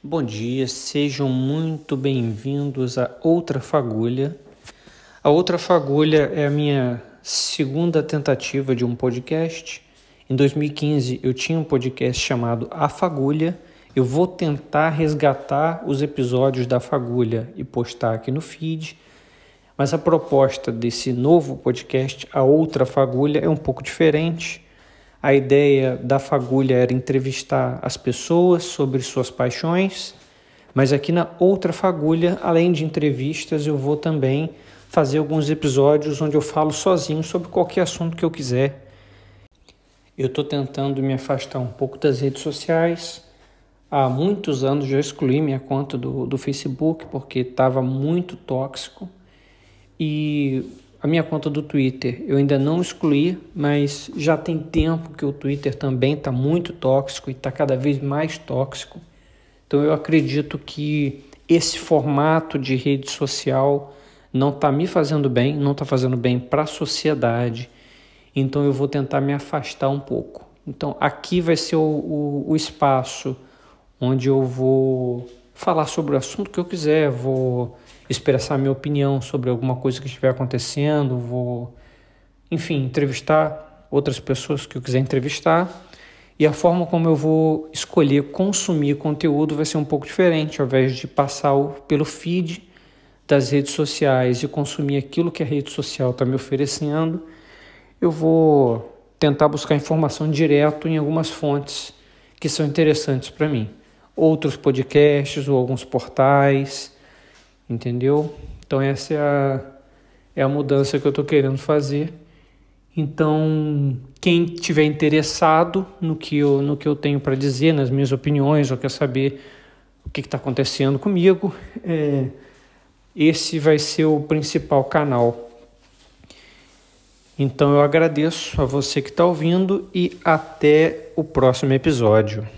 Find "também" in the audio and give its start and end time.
33.94-34.48, 55.74-56.14